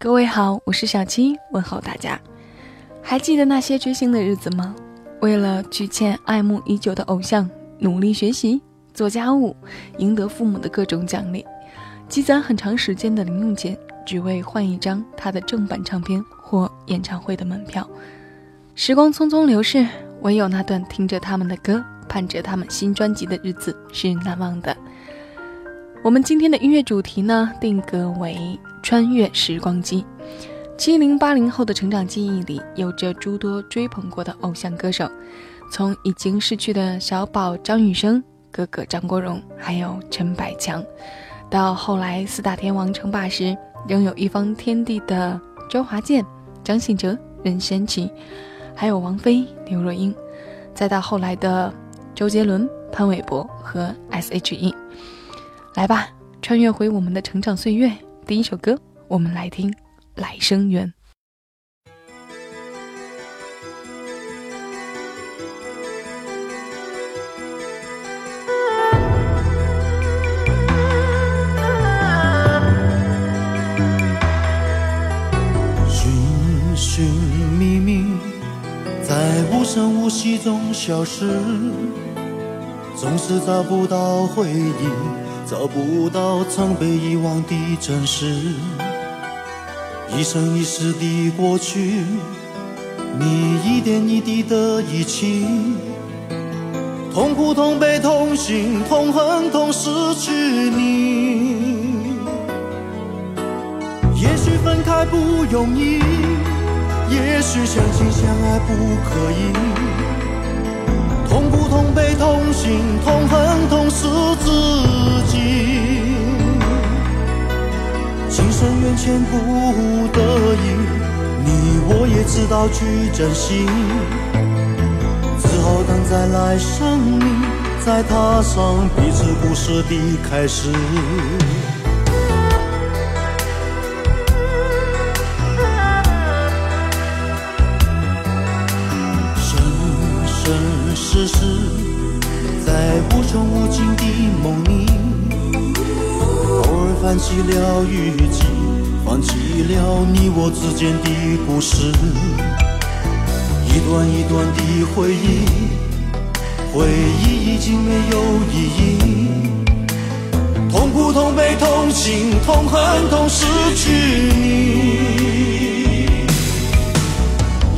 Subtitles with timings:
[0.00, 2.20] 各位好，我是小七，问候大家。
[3.02, 4.72] 还记得那些追星的日子吗？
[5.20, 8.62] 为了去见爱慕已久的偶像，努力学习、
[8.94, 9.56] 做家务，
[9.96, 11.44] 赢得父母的各种奖励，
[12.08, 13.76] 积攒很长时间的零用钱，
[14.06, 17.88] 只为换一张他的正版唱片或演唱会的门票。
[18.76, 19.84] 时光匆匆流逝，
[20.20, 24.76] 唯有那段听着他们的歌、盼着他们新专辑的日子是难忘的。
[26.04, 28.56] 我们今天的音乐主题呢，定格为。
[28.82, 30.04] 穿越时光机，
[30.76, 35.10] 七零八零后的成长记忆里，有着诸多追捧过的偶像歌手，
[35.70, 40.84] 从已经逝去的小宝张雨生、哥哥张国荣，还有陈百强，
[41.50, 43.56] 到后来四大天王称霸时
[43.88, 46.24] 拥有一方天地的周华健、
[46.62, 48.10] 张信哲、任贤齐，
[48.74, 50.14] 还有王菲、刘若英，
[50.74, 51.72] 再到后来的
[52.14, 54.74] 周杰伦、潘玮柏和 S.H.E，
[55.74, 56.08] 来吧，
[56.40, 57.92] 穿越回我们的成长岁月。
[58.28, 58.78] 第一首歌，
[59.08, 59.72] 我们来听
[60.14, 60.86] 《来生缘》。
[75.88, 77.06] 寻寻
[77.58, 78.04] 觅觅，
[79.02, 81.26] 在无声无息中消失，
[82.94, 85.27] 总是找不到回忆。
[85.48, 88.26] 找不到曾被遗忘的真实，
[90.14, 92.04] 一生一世的过去，
[93.18, 95.46] 你一点一滴的遗弃，
[97.14, 101.56] 痛苦、痛悲、痛心、痛恨、痛失去你。
[104.20, 105.16] 也许分开不
[105.50, 105.98] 容易，
[107.10, 108.74] 也许相亲相爱不
[109.08, 109.87] 可以。
[111.98, 114.06] 痛苦、痛悲、痛心、痛恨、痛失
[114.40, 114.46] 自
[115.26, 115.34] 己，
[118.30, 120.22] 情深缘浅不得
[120.54, 120.64] 已，
[121.44, 121.48] 你
[121.88, 123.66] 我也知道去珍惜，
[125.40, 127.24] 只好等在来生里，
[127.84, 130.70] 再踏上彼此故事的开始。
[143.78, 144.02] 穷无尽的
[144.42, 144.86] 梦里，
[146.50, 148.42] 偶尔翻起了日记，
[149.06, 151.06] 翻起了你我之间的
[151.46, 151.92] 故事，
[153.66, 154.58] 一段一段的
[154.94, 155.46] 回忆，
[156.74, 156.88] 回
[157.22, 158.18] 忆已经没有
[158.52, 158.98] 意义，
[160.70, 163.46] 痛苦、痛悲、痛心、痛恨、痛失
[163.76, 163.92] 去
[164.36, 164.48] 你，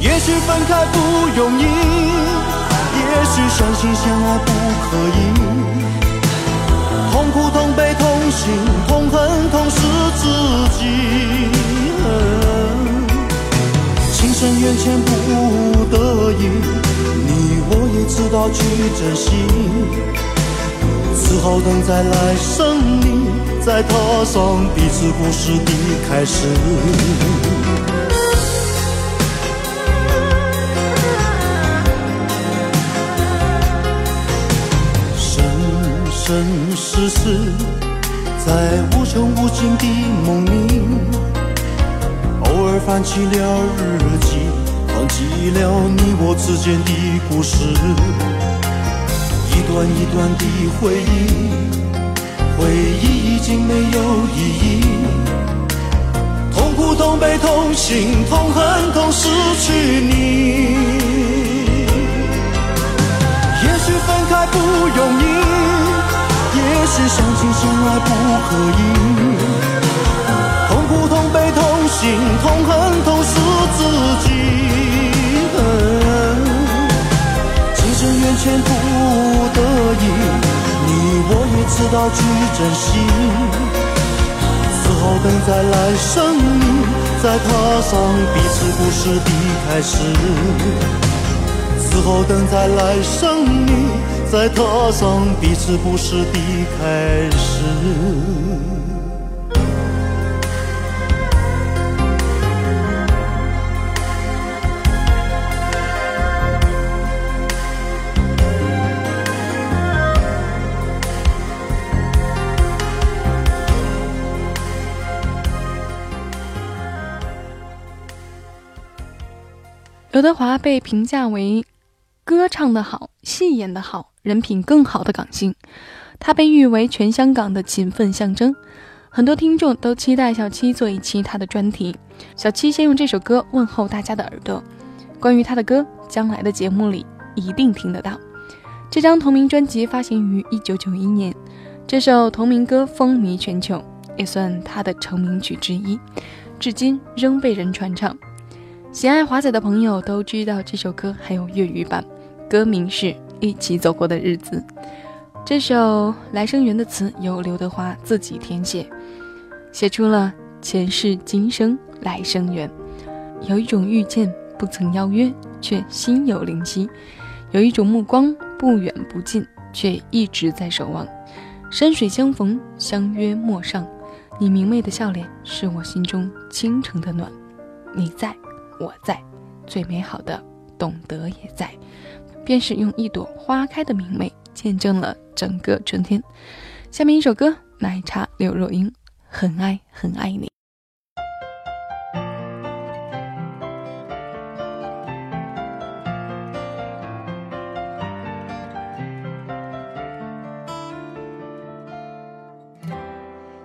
[0.00, 0.98] 也许分开不
[1.36, 1.64] 容易。
[2.92, 4.50] 也许相亲相爱不
[4.82, 5.18] 可以，
[7.30, 8.50] 痛苦、痛悲、痛心、
[8.88, 9.76] 痛恨、痛失
[10.16, 10.26] 自
[10.76, 10.84] 己。
[14.12, 16.50] 情深缘浅不得已，
[17.24, 18.58] 你我也知道去
[18.98, 19.30] 珍惜，
[21.14, 23.06] 只好等在来生里，
[23.64, 25.70] 再踏上彼此故事的
[26.08, 26.48] 开始。
[36.30, 36.46] 生
[36.76, 37.52] 世世，
[38.46, 38.52] 在
[38.92, 39.84] 无穷无尽的
[40.24, 40.80] 梦里，
[42.44, 43.80] 偶尔翻起了日
[44.20, 44.38] 记，
[44.86, 46.92] 翻起了你我之间的
[47.28, 47.64] 故事，
[49.50, 50.44] 一段一段的
[50.78, 51.50] 回忆，
[52.56, 52.60] 回
[53.02, 53.98] 忆已经没有
[54.36, 54.84] 意义，
[56.54, 60.14] 痛苦、痛悲、痛心、痛恨、痛失去你，
[63.64, 64.60] 也许分开不
[64.96, 65.79] 容易。
[66.52, 68.08] 也许相亲相爱不
[68.48, 68.80] 可以，
[70.68, 72.00] 痛苦、痛悲、痛心、
[72.42, 72.70] 痛恨、
[73.04, 73.30] 痛失
[73.76, 73.78] 自
[74.24, 74.26] 己。
[77.74, 78.68] 情深缘浅不
[79.54, 79.58] 得
[80.00, 80.04] 已，
[80.86, 80.88] 你
[81.28, 82.18] 我也知道去
[82.56, 82.84] 珍惜，
[84.82, 86.62] 只好等在来生里，
[87.22, 87.46] 再踏
[87.82, 87.90] 上
[88.34, 89.28] 彼此故事的
[89.66, 89.92] 开始。
[91.90, 93.68] 只好等在来生里。
[94.30, 96.38] 在踏上彼此故事的
[96.78, 97.64] 开始。
[120.12, 121.64] 刘德华被评价为
[122.30, 124.12] 歌唱的好，戏演的好。
[124.22, 125.52] 人品更好的港星，
[126.20, 128.54] 他被誉为全香港的勤奋象征。
[129.08, 131.96] 很多听众都期待小七做一期他的专题。
[132.36, 134.62] 小七先用这首歌问候大家的耳朵。
[135.18, 137.04] 关于他的歌，将来的节目里
[137.34, 138.16] 一定听得到。
[138.88, 141.34] 这张同名专辑发行于一九九一年，
[141.84, 143.82] 这首同名歌风靡全球，
[144.16, 145.98] 也算他的成名曲之一，
[146.60, 148.16] 至今仍被人传唱。
[148.92, 152.04] 喜爱华仔的朋友都知道这首歌还有粤语版，
[152.50, 153.06] 歌名是
[153.38, 154.56] 《一起走过的日子》。
[155.44, 155.76] 这首
[156.32, 158.84] 《来生缘》的词由刘德华自己填写，
[159.70, 162.68] 写出了前世今生来生缘。
[163.42, 166.88] 有一种遇见不曾邀约，却心有灵犀；
[167.52, 171.06] 有一种目光不远不近，却一直在守望。
[171.70, 173.86] 山水相逢，相约陌上。
[174.40, 177.30] 你明媚的笑脸是我心中倾城的暖。
[177.94, 178.34] 你在。
[178.80, 179.22] 我在，
[179.66, 180.42] 最美好的
[180.78, 181.70] 懂得也在，
[182.50, 186.20] 便是用一朵花开的明媚见证了整个春天。
[186.90, 188.92] 下面一首歌，奶茶刘若英，
[189.28, 190.50] 很爱很爱你。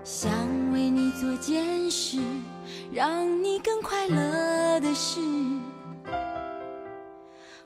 [0.04, 0.32] 想
[0.72, 2.20] 为你做件事，
[2.94, 3.35] 让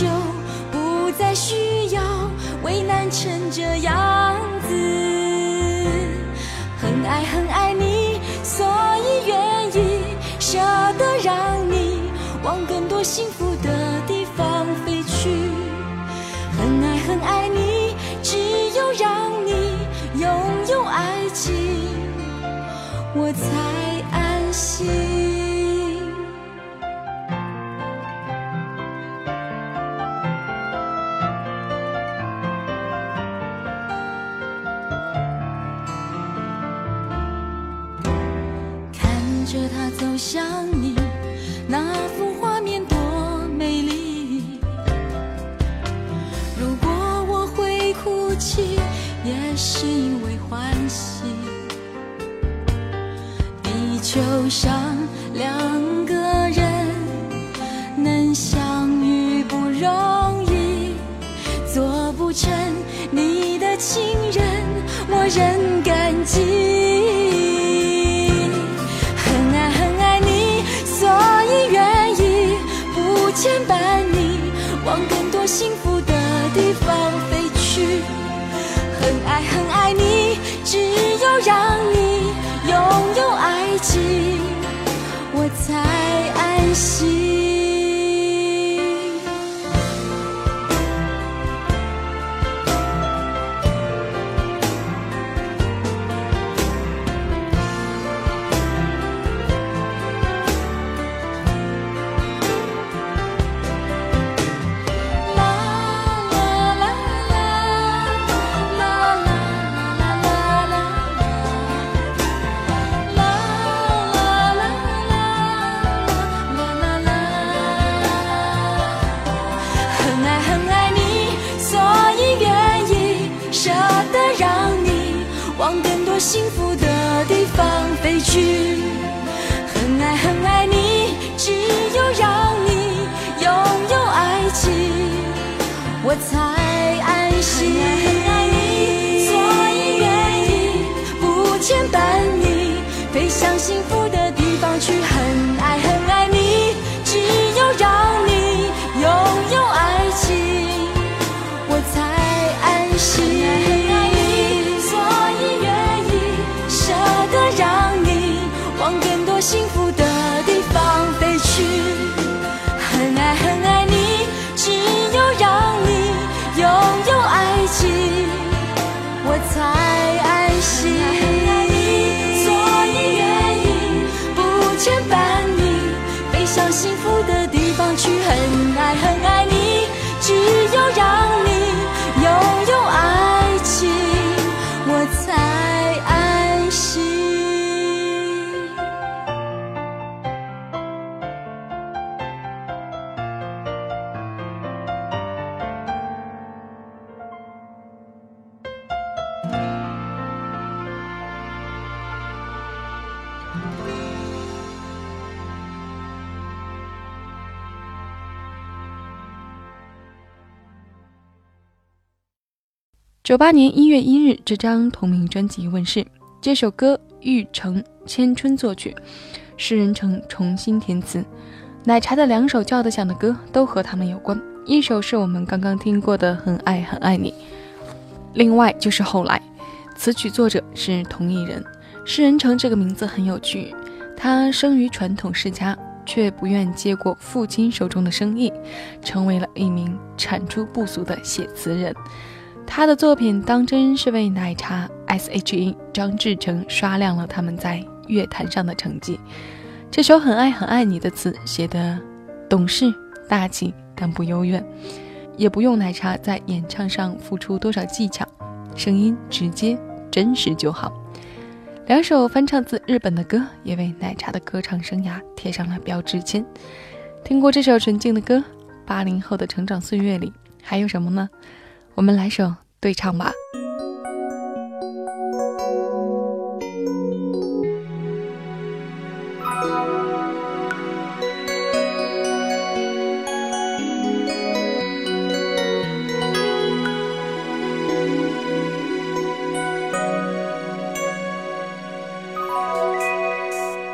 [0.00, 0.06] 就
[0.72, 2.00] 不再需要
[2.62, 4.34] 为难成这样
[4.66, 4.74] 子。
[6.80, 8.66] 很爱很爱你，所
[8.96, 9.36] 以愿
[9.76, 10.58] 意舍
[10.98, 12.00] 得让你
[12.42, 15.28] 往更多幸福的地方飞去。
[16.56, 18.38] 很爱很爱你，只
[18.78, 19.52] 有让你
[20.18, 20.30] 拥
[20.70, 21.52] 有爱情，
[23.14, 23.69] 我才
[54.20, 54.70] 受伤
[55.32, 55.48] 两
[56.04, 56.14] 个
[56.50, 56.62] 人
[57.96, 60.94] 能相遇不容易，
[61.72, 62.52] 做不成
[63.10, 64.44] 你的情人，
[65.08, 66.38] 我仍感激。
[69.16, 71.08] 很爱很爱你，所
[71.48, 72.58] 以愿意
[72.94, 74.38] 不牵绊你
[74.84, 76.12] 往更多幸福的
[76.52, 78.02] 地方飞去。
[79.00, 82.10] 很爱很爱你，只有让你。
[83.00, 84.38] 拥有爱情
[85.32, 85.74] 我才
[86.38, 87.29] 安心。
[128.30, 128.79] 去。
[213.30, 216.04] 九八年一月一日，这张同名专辑问世。
[216.40, 218.92] 这首歌玉成千春作曲，
[219.56, 221.24] 诗人成重新填词。
[221.84, 227.30] 奶茶的两首叫得响的歌都和他们有关，一首是我们刚刚听过的《很爱很爱你》，
[228.34, 229.40] 另外就是后来，
[229.94, 231.64] 词曲作者是同一人。
[232.04, 233.72] 诗人成这个名字很有趣，
[234.16, 238.52] 他生于传统世家，却不愿接过父亲手中的生意，
[239.04, 241.94] 成为了一名产出不俗的写词人。
[242.72, 249.18] 他的作品当真是为奶茶 S.H.E 张志成刷亮了他们在乐坛上的成绩。
[249.90, 251.98] 这首《很爱很爱你》的词写得
[252.48, 252.94] 懂事
[253.28, 254.64] 大气，但不幽怨，
[255.36, 258.24] 也不用奶茶在演唱上付出多少技巧，
[258.76, 259.76] 声音直接
[260.08, 260.92] 真实就好。
[261.88, 266.46] 两首翻唱自日本的歌，也为奶茶的歌唱生涯贴上了标志签。
[267.24, 268.42] 听过这首纯净的歌，
[268.86, 271.28] 八零后的成长岁月里还有什么呢？
[272.00, 273.30] 我们来首对唱吧。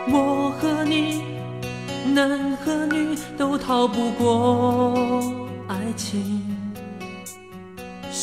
[0.08, 1.24] 我和你，
[2.14, 4.94] 男和女都逃不过
[5.66, 6.55] 爱情。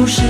[0.00, 0.29] 就是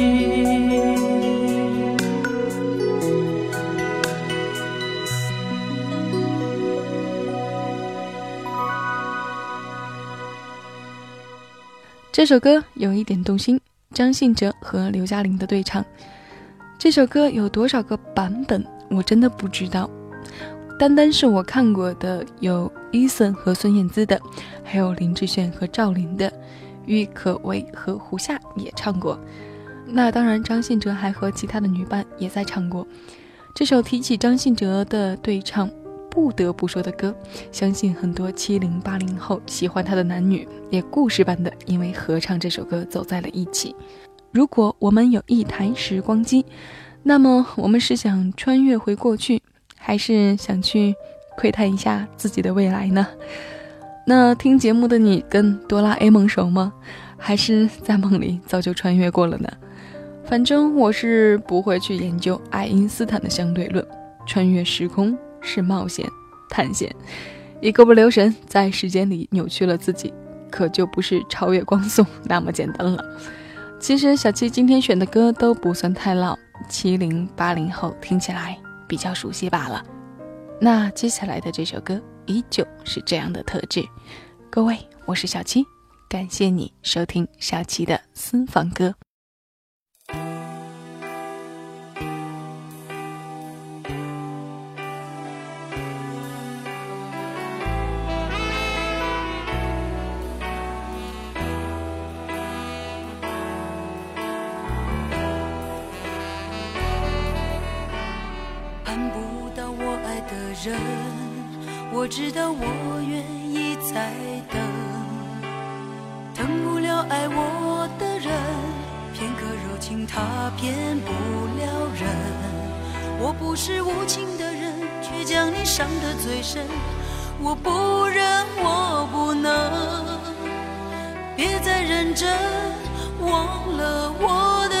[12.21, 13.59] 这首歌有一点动心，
[13.95, 15.83] 张信哲和刘嘉玲的对唱。
[16.77, 19.89] 这首歌有多少个版本，我真的不知道。
[20.77, 24.21] 单单是我看过的，有 Eason 和孙燕姿的，
[24.63, 26.31] 还有林志炫和赵琳的，
[26.85, 29.19] 郁可唯和胡夏也唱过。
[29.87, 32.85] 那当然，张信哲还和其他的女伴也在唱过。
[33.55, 35.67] 这首提起张信哲的对唱，
[36.11, 37.15] 不得不说的歌，
[37.53, 43.73] 相信很多七零八零后喜欢他的男女也故事般的因为合唱这首歌走在了一起。
[44.31, 46.45] 如果我们有一台时光机，
[47.03, 49.41] 那么我们是想穿越回过去，
[49.77, 50.93] 还是想去
[51.37, 53.07] 窥探一下自己的未来呢？
[54.05, 56.73] 那听节目的你跟哆啦 A 梦熟吗？
[57.17, 59.49] 还是在梦里早就穿越过了呢？
[60.25, 63.85] 反正我是不会去研究爱因斯坦的相对论。
[64.27, 66.07] 穿越时空是冒险、
[66.49, 66.93] 探险，
[67.61, 70.13] 一个不留神在时间里扭曲了自己，
[70.49, 73.03] 可就不是超越光速 那么简单了。
[73.79, 76.37] 其实小七今天选的歌都不算太老，
[76.69, 78.57] 七零八零后听起来
[78.87, 79.83] 比较熟悉罢了。
[80.59, 83.83] 那接下来的这首歌依旧是这样的特质。
[84.51, 85.65] 各位，我是小七，
[86.07, 88.93] 感谢你收听小七的私房歌。
[110.63, 110.79] 人，
[111.91, 113.19] 我知道我愿
[113.51, 114.13] 意再
[114.47, 114.61] 等，
[116.35, 118.31] 等不了爱我的人，
[119.11, 121.09] 片刻柔情他骗不
[121.57, 122.07] 了人。
[123.19, 124.71] 我不是无情的人，
[125.01, 126.63] 却将你伤得最深。
[127.39, 129.51] 我不忍，我不能，
[131.35, 132.37] 别再认真，
[133.19, 134.80] 忘了我的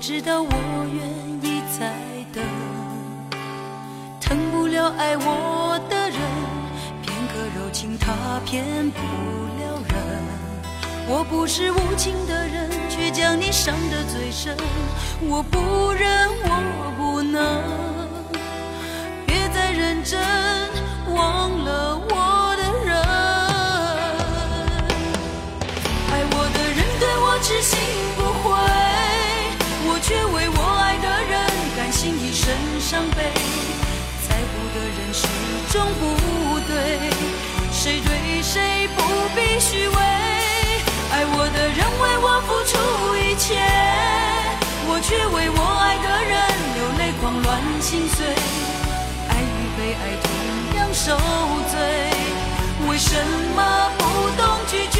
[0.00, 0.48] 知道我
[0.94, 1.08] 愿
[1.42, 1.92] 意再
[2.32, 2.44] 等，
[4.20, 6.20] 疼不了爱我的人，
[7.02, 9.96] 片刻柔情他骗不了人。
[11.08, 14.56] 我不是无情的人，却将你伤得最深。
[15.20, 17.62] 我不忍，我不能，
[19.26, 20.20] 别再认真，
[35.68, 36.98] 始终不对，
[37.70, 39.02] 谁对谁不
[39.36, 39.94] 必虚伪。
[41.12, 42.72] 爱我的人为我付出
[43.14, 43.60] 一切，
[44.88, 46.40] 我却为我爱的人
[46.74, 48.24] 流泪狂乱心碎。
[49.28, 50.26] 爱与被爱同
[50.78, 51.14] 样受
[51.68, 51.76] 罪，
[52.88, 53.12] 为什
[53.54, 53.60] 么
[53.98, 54.02] 不
[54.40, 54.97] 懂拒绝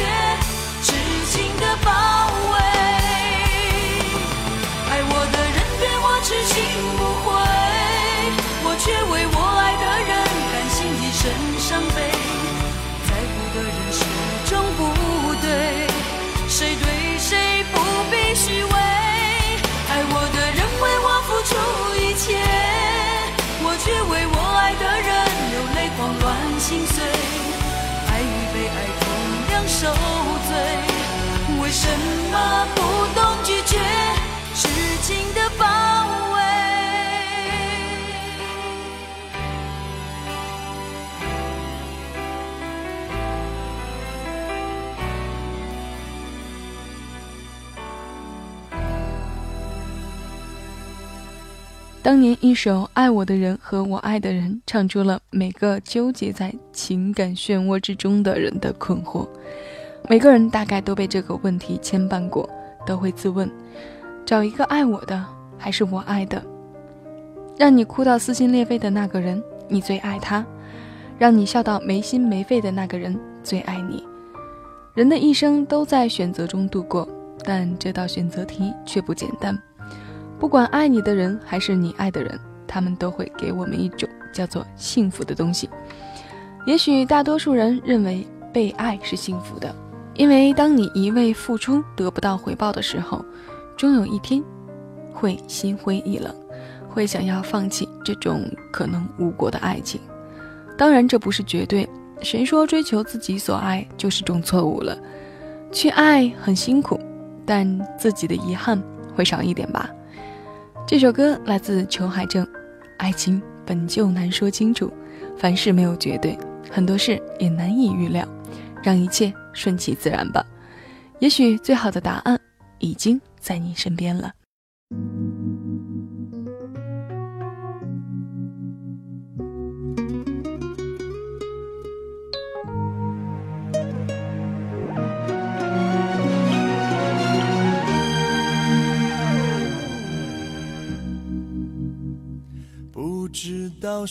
[26.69, 27.03] 心碎。
[27.03, 29.03] 爱与被爱同
[29.53, 29.89] 样受
[30.47, 30.53] 罪，
[31.59, 31.87] 为什
[32.31, 32.79] 么不
[33.19, 33.79] 懂拒绝？
[34.53, 34.69] 痴
[35.01, 35.65] 情的包
[36.25, 36.28] 围。
[52.09, 59.27] 当年一首《爱我的人和我爱的人》唱出了每个纠结在情感漩涡之中的人的困惑。
[60.09, 62.49] 每个人大概都被这个问题牵绊过，
[62.83, 63.47] 都会自问：
[64.25, 65.23] 找一个爱我的，
[65.55, 66.43] 还是我爱的？
[67.59, 70.43] 让你哭到撕心裂肺的那个人，你最爱他；
[71.19, 74.03] 让你笑到没心没肺的那个人，最爱你。
[74.95, 77.07] 人的一生都在选择中度过，
[77.43, 79.55] 但这道选择题却不简单。
[80.39, 85.69] 不管爱你的人还是你爱的人，他们都会给我们一种叫做幸福的东西。
[86.65, 89.73] 也许大多数人认为被爱是幸福的，
[90.15, 93.23] 因为当你一味付出得不到回报的时候，
[93.75, 94.41] 终有一天
[95.13, 96.33] 会心灰意冷，
[96.87, 99.99] 会想要放弃这种可能无果的爱情。
[100.77, 101.87] 当然，这不是绝对。
[102.21, 104.97] 谁说追求自己所爱就是种错误了？
[105.71, 106.99] 去爱很辛苦，
[107.45, 108.81] 但自己的遗憾
[109.15, 109.89] 会少一点吧。
[110.89, 112.43] 这首歌来自裘海正，
[112.97, 114.91] 爱情本就难说清楚，
[115.37, 116.35] 凡事没有绝对，
[116.67, 118.27] 很多事也难以预料，
[118.81, 120.43] 让一切顺其自然吧。
[121.19, 122.39] 也许最好的答案
[122.79, 124.33] 已经在你身边了。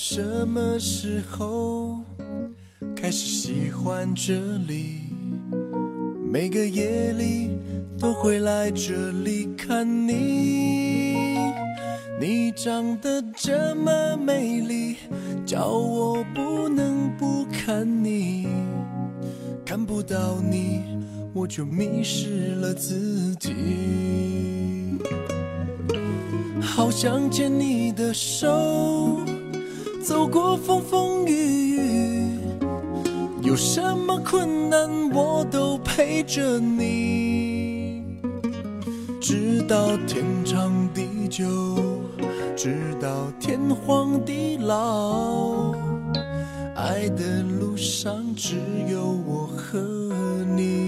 [0.00, 1.98] 什么时候
[2.94, 4.32] 开始喜欢这
[4.68, 5.00] 里，
[6.24, 7.50] 每个夜里
[7.98, 11.36] 都会来这里看你。
[12.20, 14.98] 你长得这么美丽，
[15.44, 18.46] 叫我不能不看你。
[19.66, 20.80] 看不到你，
[21.34, 23.52] 我就迷失了自己。
[26.62, 29.18] 好想牵你的手，
[30.08, 32.40] 走过风风雨雨，
[33.42, 38.16] 有什么困难我都陪着你，
[39.20, 41.44] 直到天长地久，
[42.56, 45.74] 直到天荒地老，
[46.74, 48.56] 爱的路上只
[48.90, 49.78] 有我和
[50.56, 50.87] 你。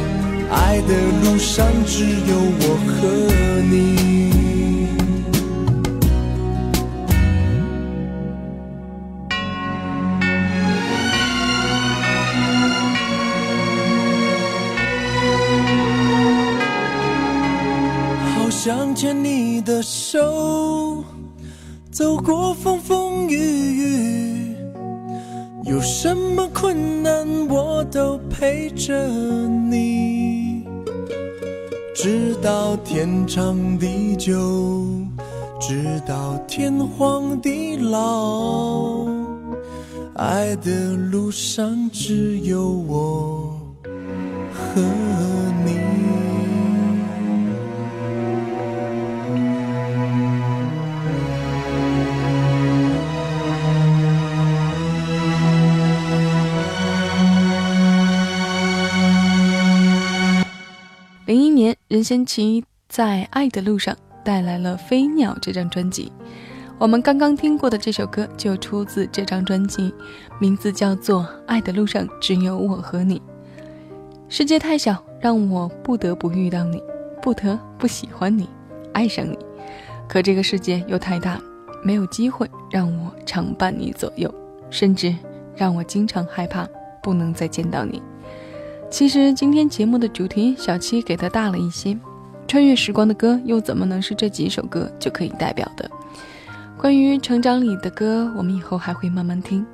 [0.51, 2.91] 爱的路上只有我和
[3.69, 3.99] 你。
[18.35, 21.03] 好想牵你的手，
[21.89, 24.55] 走过风风雨雨，
[25.63, 30.00] 有什么困难我都陪着你，
[32.03, 34.89] 直到天长地久，
[35.59, 39.05] 直到天荒地老，
[40.15, 43.55] 爱的路上只有我
[44.51, 44.81] 和
[61.91, 66.09] 任贤齐在《爱的路上》带来了《飞鸟》这张专辑。
[66.79, 69.93] 我们刚刚听过的这首歌就出自这张专辑，
[70.39, 73.19] 名字叫做《爱的路上只有我和你》。
[74.29, 76.81] 世界太小，让我不得不遇到你，
[77.21, 78.47] 不得不喜欢你，
[78.93, 79.37] 爱上你。
[80.07, 81.41] 可这个世界又太大，
[81.83, 84.33] 没有机会让我常伴你左右，
[84.69, 85.13] 甚至
[85.57, 86.65] 让我经常害怕
[87.03, 88.01] 不能再见到你。
[88.91, 91.97] 其实今天节目的主题，小七给的大了一些。
[92.45, 95.89] 穿越时光的歌，又怎么能是这几首歌就可以代表的？
[96.77, 99.65] 关于成长里的歌，我们以后还会慢慢听。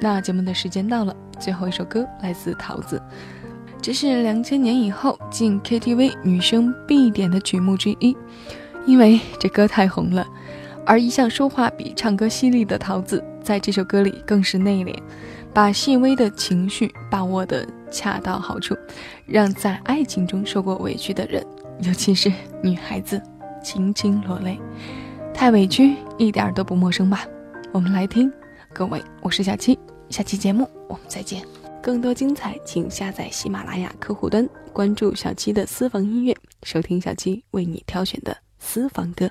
[0.00, 3.00] 那节目的时间到了，最后一首歌来自桃子，
[3.80, 8.16] 这是两千年以后进 KTV 女生必点的曲目之一，
[8.84, 10.26] 因为这歌太红了。
[10.84, 14.96] 而一向说话比唱歌犀利的桃子，在这首歌里更是内敛，
[15.52, 17.66] 把细微的情绪把握的。
[17.90, 18.76] 恰到好处，
[19.24, 21.42] 让在爱情中受过委屈的人，
[21.80, 22.30] 尤其是
[22.62, 23.18] 女孩子，
[23.64, 24.60] 轻轻落泪。
[25.32, 27.26] 太委屈，一点都不陌生吧？
[27.72, 28.30] 我们来听。
[28.74, 29.78] 各位，我是小七，
[30.10, 31.42] 下期节目我们再见。
[31.82, 39.30] 更多精彩，请下载喜马拉雅客户端，关注小七的私房音乐，收听小七为你挑选的私房歌。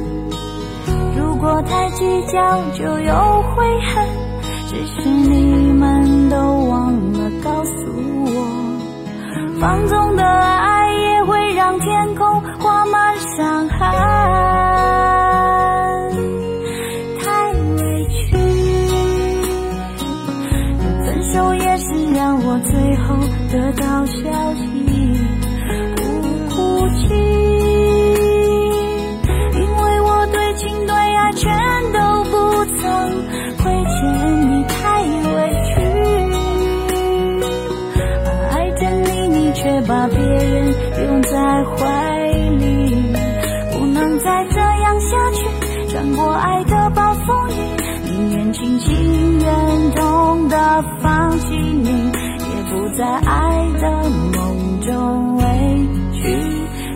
[1.41, 2.39] 果太计较
[2.71, 4.07] 就有悔恨。
[4.69, 7.71] 只是你们都忘了告诉
[8.25, 14.40] 我，放纵的爱也会让天空划满伤痕。
[48.61, 50.55] 心情愿痛的
[51.01, 55.43] 放弃你，也不在爱的梦中委
[56.13, 56.21] 屈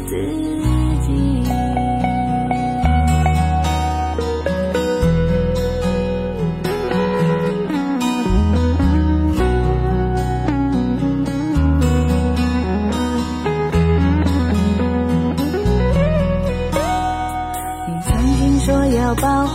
[0.06, 0.16] 自
[1.08, 1.10] 己。
[17.88, 19.55] 你曾经说要保护。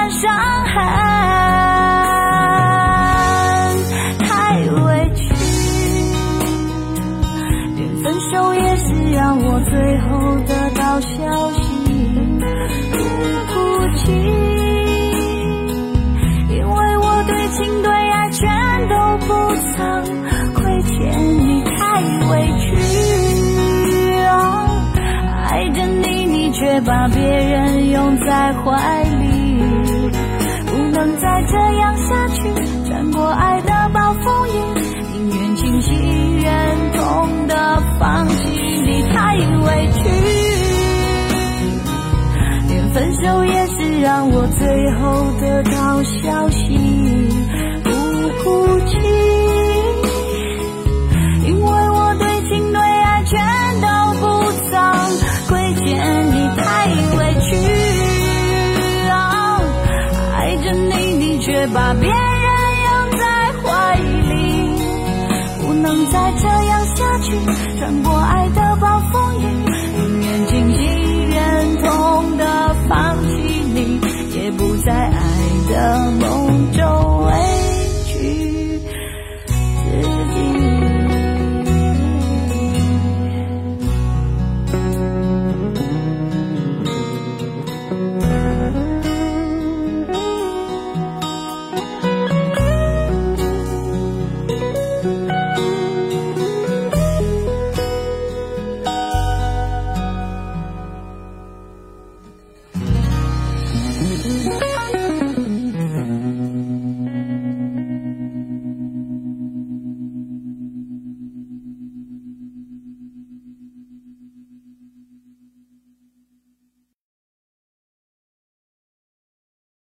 [26.85, 29.57] 把别人拥在怀里，
[30.65, 32.41] 不能再这样下去。
[32.87, 34.51] 穿过爱的暴风雨，
[35.13, 38.33] 宁愿清醒忍痛的放弃。
[38.83, 39.99] 你太委屈，
[42.67, 46.77] 连分手也是让我最后得到消息，
[47.83, 47.89] 不
[48.43, 48.90] 哭泣
[60.73, 62.17] 你，你却把别人
[62.83, 63.25] 拥在
[63.61, 64.69] 怀里，
[65.61, 66.31] 不能再